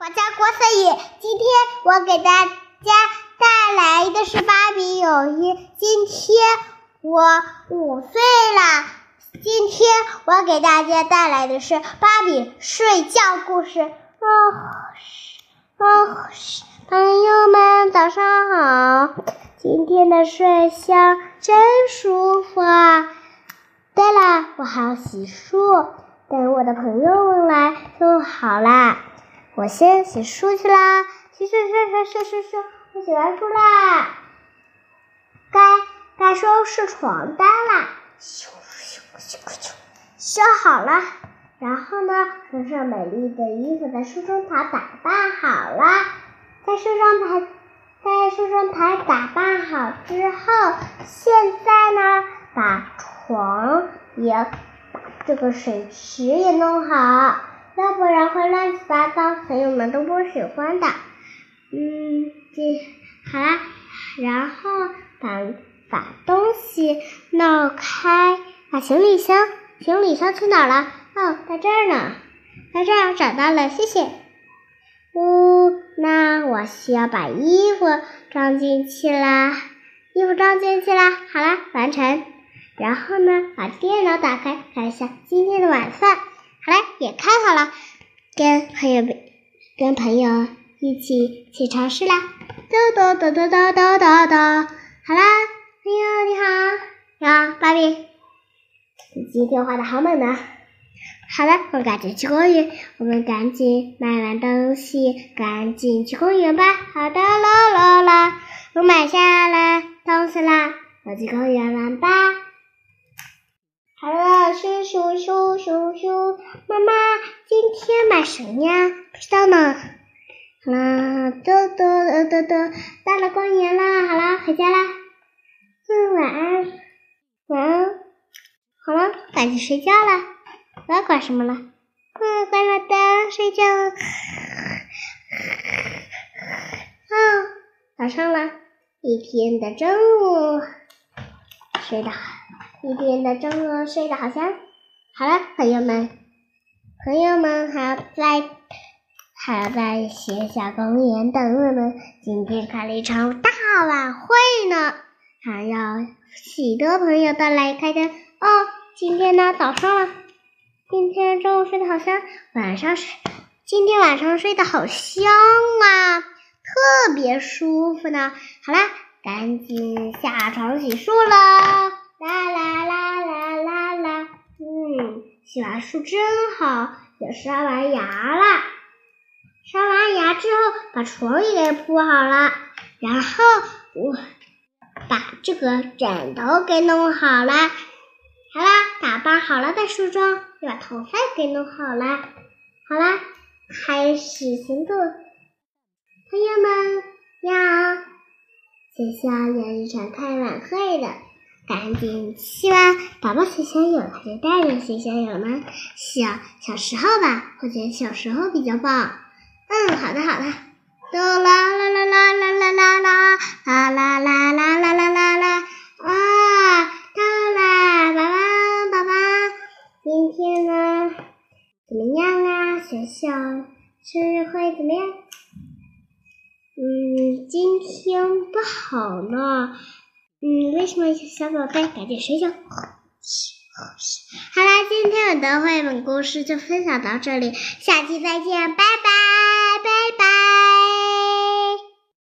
[0.00, 1.46] 我叫郭思雨，今天
[1.84, 2.90] 我给大家
[3.38, 5.68] 带来的是芭比友谊。
[5.76, 6.38] 今天
[7.02, 7.20] 我
[7.68, 8.86] 五岁了，
[9.42, 9.90] 今天
[10.24, 13.82] 我给大家带来的是芭比睡觉故事。
[13.82, 14.24] 哦，
[15.76, 16.16] 哦，
[16.88, 18.24] 朋友们早上
[18.56, 19.22] 好，
[19.58, 23.06] 今天的睡相真舒服啊。
[23.94, 25.88] 对了，我还要洗漱，
[26.30, 28.96] 等我的朋友们来就好啦。
[29.60, 34.08] 我先洗漱去啦，洗漱漱漱漱漱漱，我洗完漱啦，
[35.52, 35.60] 该
[36.16, 39.72] 该收拾床单啦，咻咻咻咻，
[40.16, 41.02] 修好了。
[41.58, 46.06] 然后呢，穿上美丽的衣服，在梳妆台打扮好了。
[46.64, 47.46] 在梳妆台，
[48.02, 51.34] 在梳妆台打扮好之后，现
[51.66, 54.32] 在呢，把床也
[54.90, 57.40] 把这个水池也弄好。
[57.90, 60.86] 要不然会乱七八糟，朋友们都不喜欢的。
[61.72, 62.62] 嗯，这
[63.32, 63.58] 好啦，
[64.16, 64.70] 然后
[65.18, 65.40] 把
[65.88, 68.38] 把东西弄开，
[68.70, 69.48] 把行李箱，
[69.80, 70.86] 行李箱去哪儿了？
[71.16, 72.12] 哦，在这儿呢，
[72.72, 74.02] 在这儿找到了，谢谢。
[75.14, 77.86] 呜，那我需要把衣服
[78.30, 79.56] 装进去啦，
[80.14, 82.22] 衣服装进去啦，好啦，完成。
[82.76, 86.16] 然后呢，把电脑打开，看一下今天的晚饭。
[86.62, 87.72] 好了，也看好了，
[88.36, 89.02] 跟朋友、
[89.78, 90.46] 跟朋友
[90.78, 92.20] 一起去超市啦！
[92.68, 94.34] 嘟嘟嘟嘟嘟嘟嘟嘟。
[95.06, 95.22] 好啦，
[95.82, 96.44] 朋友你好，
[97.18, 97.80] 你好，芭比，
[99.16, 100.38] 你今天画的好美呢。
[101.34, 106.74] 好了，我们赶紧去公园，我们赶紧买完东西，赶紧去公园吧。
[106.74, 108.40] 好的，啦啦啦，
[108.74, 110.74] 我买下了东西啦，
[111.04, 112.08] 我去公园玩吧。
[117.72, 118.88] 今天买什么呀？
[119.12, 119.74] 不知道呢。
[119.74, 122.54] 好了，嘟嘟嘟嘟嘟，
[123.04, 124.76] 到了公园啦，好啦，回家啦。
[125.88, 126.66] 嗯，晚安，
[127.46, 127.90] 晚安。
[128.84, 130.20] 好了，赶紧睡觉了，
[130.84, 131.54] 不要管什么了。
[131.54, 133.62] 嗯，关了灯，睡觉。
[137.06, 137.14] 啊，
[137.96, 138.50] 早上了，
[139.00, 140.60] 一天的中午，
[141.88, 142.18] 睡得好。
[142.82, 144.54] 一天的中午睡得好香。
[145.14, 146.10] 好了，朋友们，
[147.02, 148.50] 朋友们还在
[149.34, 151.94] 还在学校公园等我们。
[152.22, 153.50] 今天开了一场大
[153.88, 154.36] 晚会
[154.68, 154.92] 呢，
[155.42, 155.78] 还要
[156.34, 158.46] 许多朋友都来开灯哦。
[158.96, 160.08] 今天呢，早上了，
[160.90, 162.20] 今天中午睡得好香，
[162.54, 163.08] 晚上睡，
[163.64, 168.30] 今天晚上睡得好香啊，特别舒服呢。
[168.66, 168.80] 好啦，
[169.24, 171.30] 赶紧下床洗漱了。
[172.20, 173.96] 啦啦啦啦啦啦，
[175.46, 176.20] 洗完漱真
[176.58, 178.62] 好，也刷完牙了。
[179.70, 180.56] 刷完牙之后，
[180.92, 182.52] 把床也给铺好了，
[183.00, 183.44] 然后
[183.94, 184.16] 我
[185.08, 187.52] 把这个枕头给弄好了。
[187.52, 188.68] 好啦，
[189.00, 192.04] 打扮好了再梳妆，又把头发给弄好了。
[192.88, 193.20] 好啦，
[193.86, 194.96] 开始行动。
[196.30, 197.02] 朋友们，
[197.42, 197.96] 要
[198.94, 201.29] 学校有一场开晚会的。
[201.66, 205.62] 赶紧希望宝宝学校有还是大人学校有呢？
[205.96, 209.12] 小小时候吧，我觉得小时候比较棒。
[209.68, 210.46] 嗯，好的好的。
[211.12, 215.46] 啦啦啦啦啦啦啦啦啦啦啦啦啦啦啦啦！
[215.98, 217.22] 啊，到
[217.56, 218.34] 啦，宝宝
[218.90, 219.10] 宝宝，
[220.04, 220.70] 今天呢
[221.88, 222.80] 怎么样啊？
[222.80, 223.30] 学校
[224.02, 225.06] 生日会怎么样？
[226.76, 229.76] 嗯，今天不好呢。
[230.42, 232.48] 嗯，为什么小宝贝赶紧睡觉？
[232.48, 232.54] 好
[234.62, 238.84] 啦，今天我的绘本故事就分享到这里，下期再见，拜。